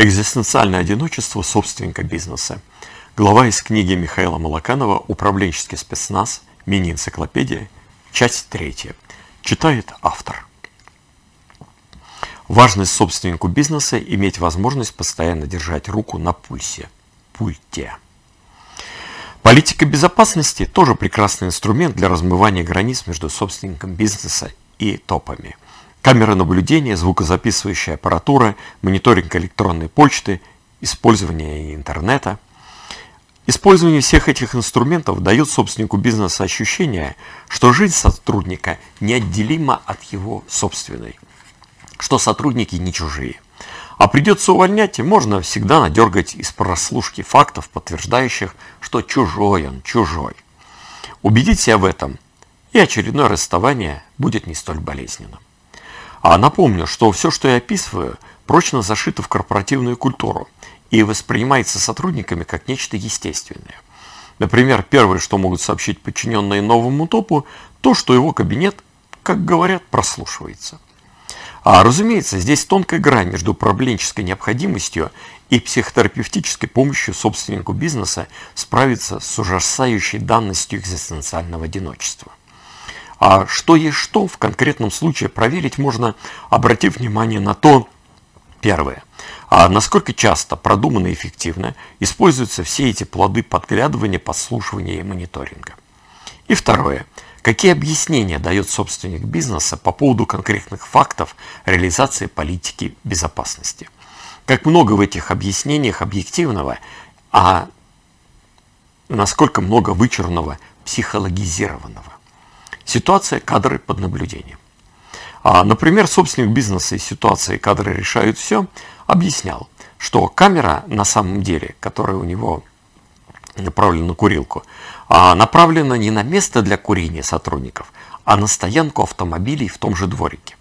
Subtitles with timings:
[0.00, 2.62] Экзистенциальное одиночество собственника бизнеса.
[3.16, 6.42] Глава из книги Михаила Малаканова «Управленческий спецназ.
[6.66, 7.68] Мини-энциклопедия».
[8.12, 8.94] Часть третья.
[9.42, 10.46] Читает автор.
[12.46, 16.88] Важность собственнику бизнеса– иметь возможность постоянно держать руку на пульсе.
[17.32, 17.96] Пульте.
[19.42, 25.56] Политика безопасности– тоже прекрасный инструмент для размывания границ между собственником бизнеса и топами–
[26.08, 30.40] камеры наблюдения, звукозаписывающая аппаратура, мониторинг электронной почты,
[30.80, 32.38] использование интернета.
[33.46, 37.14] Использование всех этих инструментов дает собственнику бизнеса ощущение,
[37.46, 41.14] что жизнь сотрудника неотделима от его собственной,
[41.98, 43.38] что сотрудники не чужие.
[43.98, 50.32] А придется увольнять, и можно всегда надергать из прослушки фактов, подтверждающих, что чужой он, чужой.
[51.20, 52.18] Убедить себя в этом,
[52.72, 55.40] и очередное расставание будет не столь болезненным.
[56.20, 60.48] А напомню, что все, что я описываю, прочно зашито в корпоративную культуру
[60.90, 63.80] и воспринимается сотрудниками как нечто естественное.
[64.38, 67.46] Например, первое, что могут сообщить подчиненные новому топу,
[67.80, 68.82] то, что его кабинет,
[69.22, 70.80] как говорят, прослушивается.
[71.64, 75.10] А разумеется, здесь тонкая грань между управленческой необходимостью
[75.50, 82.32] и психотерапевтической помощью собственнику бизнеса справиться с ужасающей данностью экзистенциального одиночества.
[83.18, 86.14] А что есть что в конкретном случае проверить можно,
[86.50, 87.88] обратив внимание на то,
[88.60, 89.02] первое,
[89.48, 95.74] а насколько часто продуманно и эффективно используются все эти плоды подглядывания, подслушивания и мониторинга.
[96.46, 97.06] И второе,
[97.42, 101.34] какие объяснения дает собственник бизнеса по поводу конкретных фактов
[101.66, 103.88] реализации политики безопасности.
[104.46, 106.78] Как много в этих объяснениях объективного,
[107.32, 107.68] а
[109.08, 112.17] насколько много вычурного психологизированного.
[112.88, 114.56] Ситуация кадры под наблюдением.
[115.42, 118.64] А, например, собственник бизнеса из ситуации кадры решают все
[119.06, 122.62] объяснял, что камера на самом деле, которая у него
[123.58, 124.62] направлена на курилку,
[125.06, 127.92] а направлена не на место для курения сотрудников,
[128.24, 130.56] а на стоянку автомобилей в том же дворике.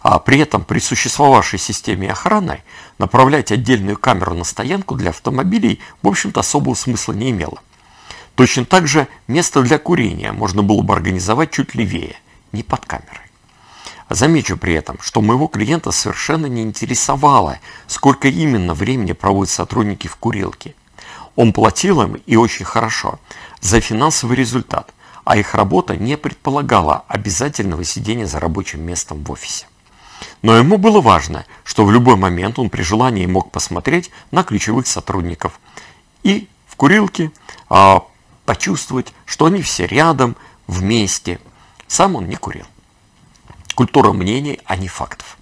[0.00, 2.62] А при этом при существовавшей системе охраны
[2.96, 7.58] направлять отдельную камеру на стоянку для автомобилей, в общем-то, особого смысла не имело.
[8.38, 12.14] Точно так же место для курения можно было бы организовать чуть левее,
[12.52, 13.32] не под камерой.
[14.10, 20.14] Замечу при этом, что моего клиента совершенно не интересовало, сколько именно времени проводят сотрудники в
[20.14, 20.76] курилке.
[21.34, 23.18] Он платил им, и очень хорошо,
[23.60, 24.94] за финансовый результат,
[25.24, 29.66] а их работа не предполагала обязательного сидения за рабочим местом в офисе.
[30.42, 34.86] Но ему было важно, что в любой момент он при желании мог посмотреть на ключевых
[34.86, 35.58] сотрудников
[36.22, 37.32] и в курилке
[37.68, 38.04] а,
[38.48, 40.34] почувствовать, что они все рядом,
[40.66, 41.38] вместе.
[41.86, 42.64] Сам он не курил.
[43.74, 45.36] Культура мнений, а не фактов.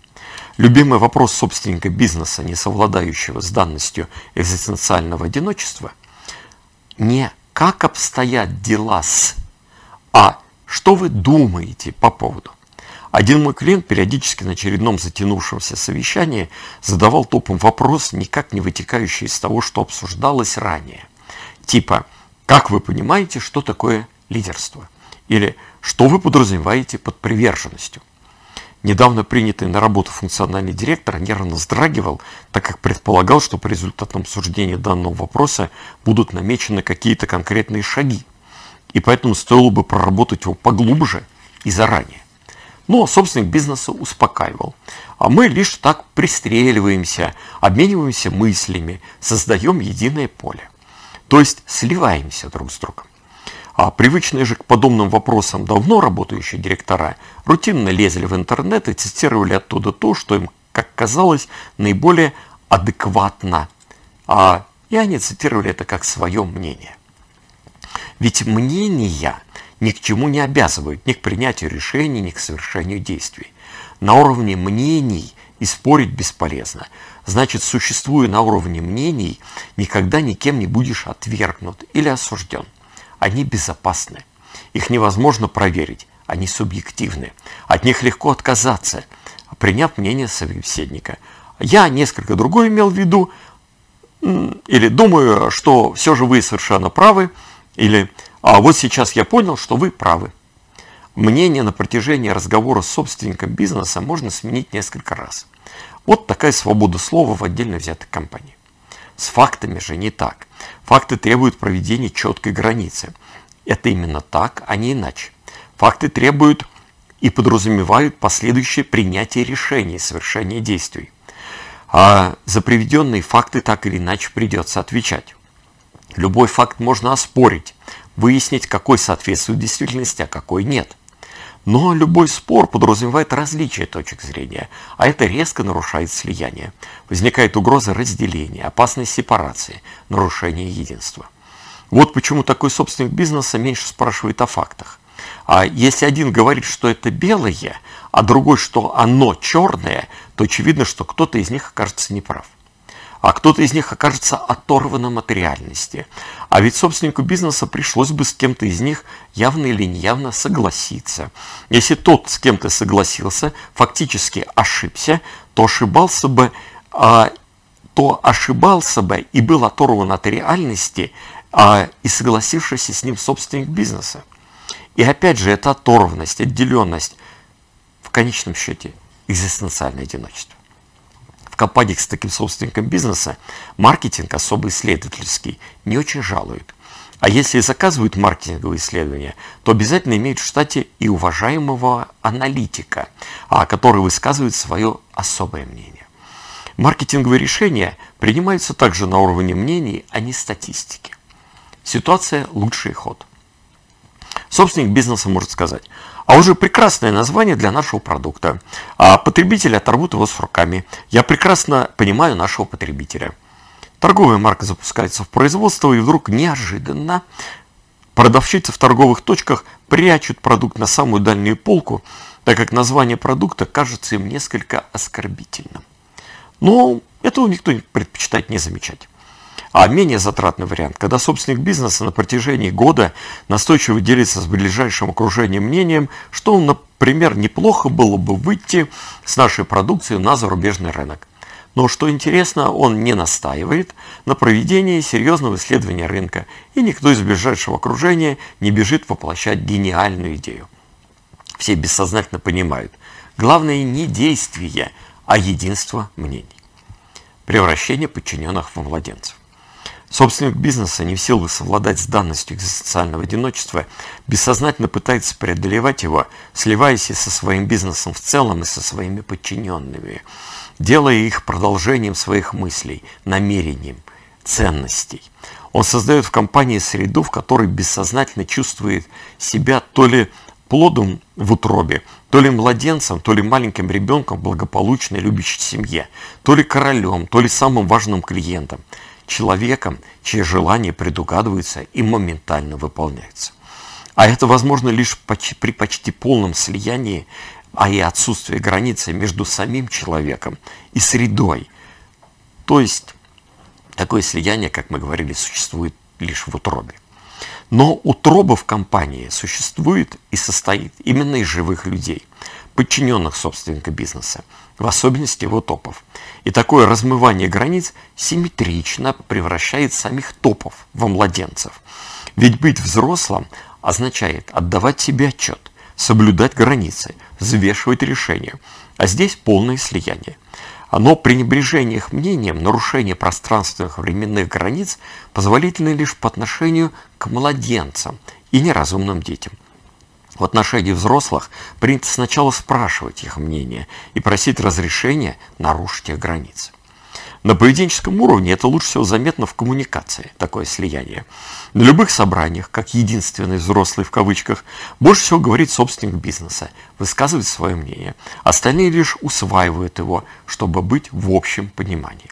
[0.56, 5.92] Любимый вопрос собственника бизнеса, не совладающего с данностью экзистенциального одиночества,
[6.98, 9.36] не как обстоят дела с,
[10.12, 12.50] а что вы думаете по поводу.
[13.12, 16.50] Один мой клиент периодически на очередном затянувшемся совещании
[16.82, 21.04] задавал топом вопрос, никак не вытекающий из того, что обсуждалось ранее.
[21.66, 22.04] Типа,
[22.46, 24.88] как вы понимаете, что такое лидерство?
[25.28, 28.02] Или что вы подразумеваете под приверженностью?
[28.84, 32.20] Недавно принятый на работу функциональный директор нервно вздрагивал,
[32.52, 35.70] так как предполагал, что по результатам обсуждения данного вопроса
[36.04, 38.22] будут намечены какие-то конкретные шаги.
[38.92, 41.24] И поэтому стоило бы проработать его поглубже
[41.64, 42.22] и заранее.
[42.86, 44.76] Но собственник бизнеса успокаивал.
[45.18, 50.68] А мы лишь так пристреливаемся, обмениваемся мыслями, создаем единое поле.
[51.28, 53.06] То есть сливаемся друг с другом.
[53.74, 59.52] А привычные же к подобным вопросам давно работающие директора рутинно лезли в интернет и цитировали
[59.54, 62.32] оттуда то, что им, как казалось, наиболее
[62.70, 63.68] адекватно.
[64.26, 66.96] А, и они цитировали это как свое мнение.
[68.18, 69.42] Ведь мнения
[69.80, 73.52] ни к чему не обязывают, ни к принятию решений, ни к совершению действий.
[74.00, 76.86] На уровне мнений и спорить бесполезно.
[77.26, 79.40] Значит, существуя на уровне мнений,
[79.76, 82.64] никогда никем не будешь отвергнут или осужден.
[83.18, 84.24] Они безопасны.
[84.72, 86.06] Их невозможно проверить.
[86.26, 87.32] Они субъективны.
[87.66, 89.04] От них легко отказаться,
[89.58, 91.18] приняв мнение собеседника.
[91.58, 93.30] Я несколько другое имел в виду,
[94.22, 97.30] или думаю, что все же вы совершенно правы,
[97.74, 98.10] или
[98.40, 100.32] а вот сейчас я понял, что вы правы.
[101.14, 105.46] Мнение на протяжении разговора с собственником бизнеса можно сменить несколько раз.
[106.06, 108.56] Вот такая свобода слова в отдельно взятой компании.
[109.16, 110.46] С фактами же не так.
[110.84, 113.12] Факты требуют проведения четкой границы.
[113.64, 115.32] Это именно так, а не иначе.
[115.76, 116.64] Факты требуют
[117.20, 121.10] и подразумевают последующее принятие решений, совершение действий.
[121.88, 125.34] А за приведенные факты так или иначе придется отвечать.
[126.14, 127.74] Любой факт можно оспорить,
[128.16, 130.96] выяснить, какой соответствует действительности, а какой нет.
[131.66, 136.72] Но любой спор подразумевает различие точек зрения, а это резко нарушает слияние.
[137.10, 141.26] Возникает угроза разделения, опасность сепарации, нарушение единства.
[141.90, 145.00] Вот почему такой собственник бизнеса меньше спрашивает о фактах.
[145.44, 147.80] А если один говорит, что это белое,
[148.12, 152.46] а другой, что оно черное, то очевидно, что кто-то из них окажется неправ
[153.26, 156.06] а кто-то из них окажется оторванным от реальности.
[156.48, 161.32] А ведь собственнику бизнеса пришлось бы с кем-то из них явно или неявно согласиться.
[161.68, 165.20] Если тот с кем-то согласился, фактически ошибся,
[165.54, 166.52] то ошибался бы,
[166.92, 167.32] а,
[167.94, 171.10] то ошибался бы и был оторван от реальности,
[171.50, 174.22] а, и согласившийся с ним собственник бизнеса.
[174.94, 177.16] И опять же, эта оторванность, отделенность
[178.04, 178.92] в конечном счете
[179.26, 180.55] экзистенциальное одиночество
[181.56, 183.36] в с таким собственником бизнеса
[183.76, 186.74] маркетинг особо исследовательский не очень жалуют.
[187.18, 193.08] А если заказывают маркетинговые исследования, то обязательно имеют в штате и уважаемого аналитика,
[193.48, 196.06] а, который высказывает свое особое мнение.
[196.76, 201.14] Маркетинговые решения принимаются также на уровне мнений, а не статистики.
[201.84, 203.24] Ситуация– лучший ход.
[204.48, 205.82] Собственник бизнеса может сказать–
[206.26, 208.60] а уже прекрасное название для нашего продукта.
[208.98, 210.84] А потребители оторвут его с руками.
[211.08, 213.32] Я прекрасно понимаю нашего потребителя.
[214.00, 217.22] Торговая марка запускается в производство, и вдруг неожиданно
[218.14, 222.02] продавщицы в торговых точках прячут продукт на самую дальнюю полку,
[222.44, 225.84] так как название продукта кажется им несколько оскорбительным.
[226.60, 229.08] Но этого никто предпочитает не замечать.
[229.72, 233.12] А менее затратный вариант, когда собственник бизнеса на протяжении года
[233.48, 238.88] настойчиво делится с ближайшим окружением мнением, что, например, неплохо было бы выйти
[239.24, 241.26] с нашей продукцией на зарубежный рынок.
[241.74, 243.94] Но что интересно, он не настаивает
[244.24, 250.68] на проведении серьезного исследования рынка, и никто из ближайшего окружения не бежит воплощать гениальную идею.
[251.58, 252.92] Все бессознательно понимают,
[253.36, 254.90] главное не действие,
[255.26, 256.46] а единство мнений.
[257.44, 259.36] Превращение подчиненных в младенцев.
[260.08, 263.86] Собственник бизнеса, не в силах совладать с данностью экзистенциального одиночества,
[264.28, 270.22] бессознательно пытается преодолевать его, сливаясь и со своим бизнесом в целом, и со своими подчиненными,
[270.78, 273.96] делая их продолжением своих мыслей, намерением,
[274.44, 275.22] ценностей.
[275.72, 279.06] Он создает в компании среду, в которой бессознательно чувствует
[279.38, 280.30] себя то ли
[280.68, 286.08] плодом в утробе, то ли младенцем, то ли маленьким ребенком в благополучной любящей семье,
[286.44, 288.80] то ли королем, то ли самым важным клиентом–
[289.26, 293.52] человеком, чьи желания предугадываются и моментально выполняются.
[294.14, 297.26] А это возможно лишь при почти полном слиянии,
[297.74, 300.56] а и отсутствии границы между самим человеком
[300.94, 301.68] и средой.
[302.64, 303.14] То есть
[303.94, 306.94] такое слияние, как мы говорили, существует лишь в утробе.
[307.68, 312.22] Но утроба в компании существует и состоит именно из живых людей,
[312.76, 314.44] подчиненных собственника бизнеса,
[314.78, 316.04] в особенности его топов.
[316.44, 321.80] И такое размывание границ симметрично превращает самих топов во младенцев.
[322.36, 323.46] Ведь быть взрослым
[323.80, 328.54] означает отдавать себе отчет, соблюдать границы, взвешивать решения.
[328.98, 330.36] А здесь полное слияние.
[330.92, 334.98] Но пренебрежение их мнением, нарушение пространственных временных границ
[335.32, 338.18] позволительно лишь по отношению к младенцам
[338.50, 339.54] и неразумным детям–
[340.38, 341.50] в отношении взрослых
[341.80, 346.72] принято сначала спрашивать их мнение и просить разрешения нарушить их границы.
[347.46, 351.24] На поведенческом уровне это лучше всего заметно в коммуникации, такое слияние.
[351.74, 354.64] На любых собраниях, как единственный взрослый в кавычках,
[354.98, 358.16] больше всего говорит собственник бизнеса, высказывает свое мнение.
[358.42, 362.30] Остальные лишь усваивают его, чтобы быть в общем понимании.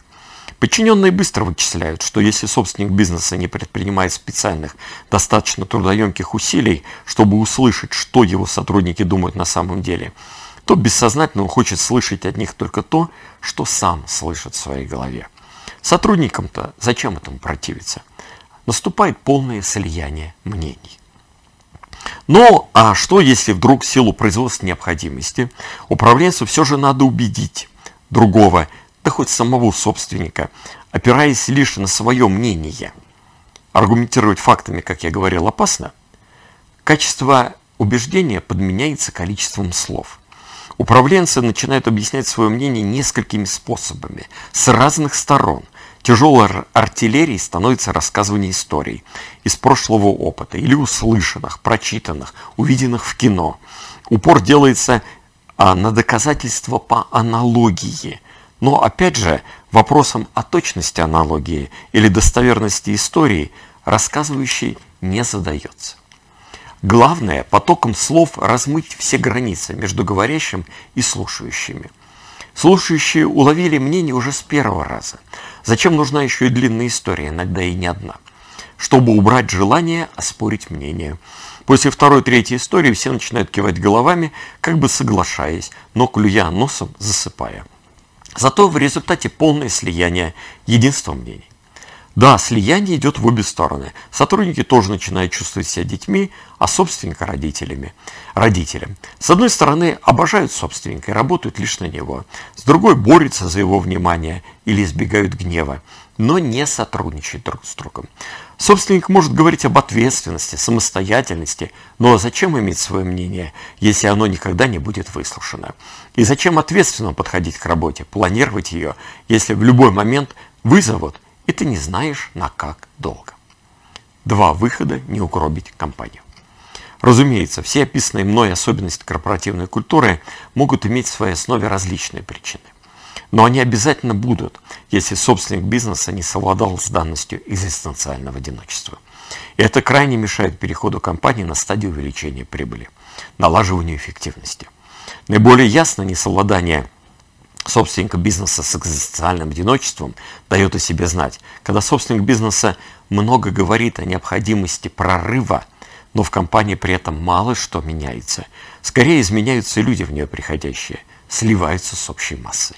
[0.64, 4.78] Подчиненные быстро вычисляют, что если собственник бизнеса не предпринимает специальных,
[5.10, 10.14] достаточно трудоемких усилий, чтобы услышать, что его сотрудники думают на самом деле,
[10.64, 13.10] то бессознательно он хочет слышать от них только то,
[13.42, 15.28] что сам слышит в своей голове.
[15.82, 18.00] Сотрудникам-то зачем этому противиться?
[18.64, 20.98] Наступает полное слияние мнений.
[22.26, 25.50] Но а что, если вдруг в силу производственной необходимости
[25.90, 27.68] управленцу все же надо убедить
[28.08, 28.66] другого
[29.14, 30.50] хоть самого собственника,
[30.90, 32.92] опираясь лишь на свое мнение.
[33.72, 35.92] Аргументировать фактами, как я говорил, опасно.
[36.82, 40.18] Качество убеждения подменяется количеством слов.
[40.78, 45.62] Управленцы начинают объяснять свое мнение несколькими способами, с разных сторон.
[46.02, 49.04] Тяжелой артиллерией становится рассказывание историй
[49.44, 53.60] из прошлого опыта или услышанных, прочитанных, увиденных в кино.
[54.10, 55.02] Упор делается
[55.56, 58.20] а, на доказательства по аналогии–
[58.64, 59.42] Но опять же,
[59.72, 63.52] вопросом о точности аналогии или достоверности истории
[63.84, 65.96] рассказывающий не задается.
[66.80, 71.90] Главное, потоком слов размыть все границы между говорящим и слушающими.
[72.54, 75.18] Слушающие уловили мнение уже с первого раза.
[75.62, 78.14] Зачем нужна еще и длинная история, иногда и не одна?
[78.78, 81.18] Чтобы убрать желание оспорить мнение.
[81.66, 87.66] После второй-третьей истории все начинают кивать головами, как бы соглашаясь, но клюя носом засыпая.
[88.36, 90.34] Зато в результате полное слияние,
[90.66, 91.48] единство мнений.
[92.16, 93.92] Да, слияние идет в обе стороны.
[94.12, 97.92] Сотрудники тоже начинают чувствовать себя детьми, а собственника родителями.
[98.34, 98.96] Родителям.
[99.18, 102.24] С одной стороны, обожают собственника и работают лишь на него.
[102.54, 105.82] С другой, борются за его внимание или избегают гнева,
[106.16, 108.06] но не сотрудничают друг с другом.
[108.56, 114.78] Собственник может говорить об ответственности, самостоятельности, но зачем иметь свое мнение, если оно никогда не
[114.78, 115.74] будет выслушано?
[116.14, 118.94] И зачем ответственно подходить к работе, планировать ее,
[119.28, 123.34] если в любой момент вызовут и ты не знаешь на как долго.
[124.24, 126.22] Два выхода не угробить компанию.
[127.00, 130.22] Разумеется, все описанные мной особенности корпоративной культуры
[130.54, 132.64] могут иметь в своей основе различные причины.
[133.34, 134.60] Но они обязательно будут,
[134.92, 139.00] если собственник бизнеса не совладал с данностью экзистенциального одиночества.
[139.56, 142.88] И это крайне мешает переходу компании на стадию увеличения прибыли,
[143.38, 144.68] налаживанию эффективности.
[145.26, 146.88] Наиболее ясно несовладание
[147.66, 150.14] собственника бизнеса с экзистенциальным одиночеством
[150.48, 151.40] дает о себе знать.
[151.64, 152.76] Когда собственник бизнеса
[153.08, 155.64] много говорит о необходимости прорыва,
[156.12, 158.46] но в компании при этом мало что меняется.
[158.80, 162.76] Скорее изменяются люди в нее приходящие, сливаются с общей массой.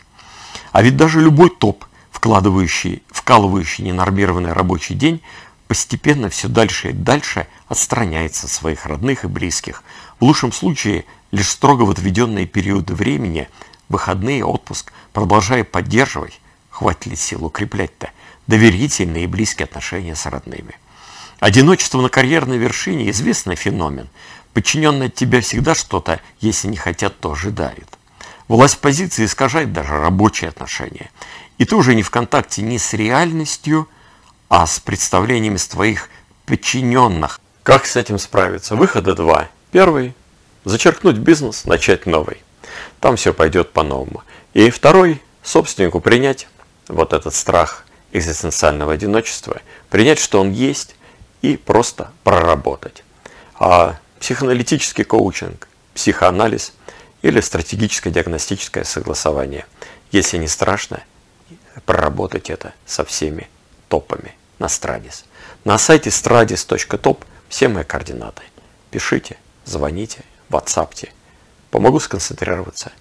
[0.73, 5.21] А ведь даже любой топ, вкладывающий, вкалывающий ненормированный рабочий день,
[5.69, 9.83] постепенно все дальше и дальше отстраняется от своих родных и близких.
[10.21, 13.49] В лучшем случае лишь строго в отведенные периоды времени–
[13.89, 18.11] выходные, отпуск, продолжая поддерживать, хватит ли сил укреплять-то,
[18.47, 20.79] доверительные и близкие отношения с родными.
[21.39, 24.09] Одиночество на карьерной вершине– известный феномен.
[24.53, 27.99] Подчиненные от тебя всегда что-то, если не хотят, то ожидают.
[28.49, 31.11] Власть позиции искажает даже рабочие отношения.
[31.59, 33.89] И ты уже не в контакте ни с реальностью,
[34.49, 36.09] а с представлениями своих
[36.45, 37.41] подчиненных.
[37.63, 38.77] Как с этим справиться?
[38.77, 39.49] Выхода два.
[39.73, 40.15] Первый–
[40.65, 42.43] зачеркнуть бизнес, начать новый
[43.01, 44.23] там все пойдет по-новому.
[44.55, 46.49] И второй, собственнику принять
[46.89, 49.61] вот этот страх экзистенциального одиночества,
[49.91, 50.97] принять, что он есть,
[51.43, 53.05] и просто проработать.
[53.59, 56.73] А психоаналитический коучинг, психоанализ
[57.23, 59.67] или стратегическое диагностическое согласование,
[60.13, 61.03] если не страшно,
[61.85, 63.49] проработать это со всеми
[63.89, 65.25] топами на Страдис.
[65.65, 68.43] На сайте stradis.top все мои координаты.
[68.91, 71.13] Пишите, звоните, ватсапте.
[71.71, 72.93] Помогу сконцентрироваться,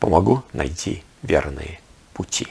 [0.00, 1.80] помогу найти верные
[2.12, 2.48] пути.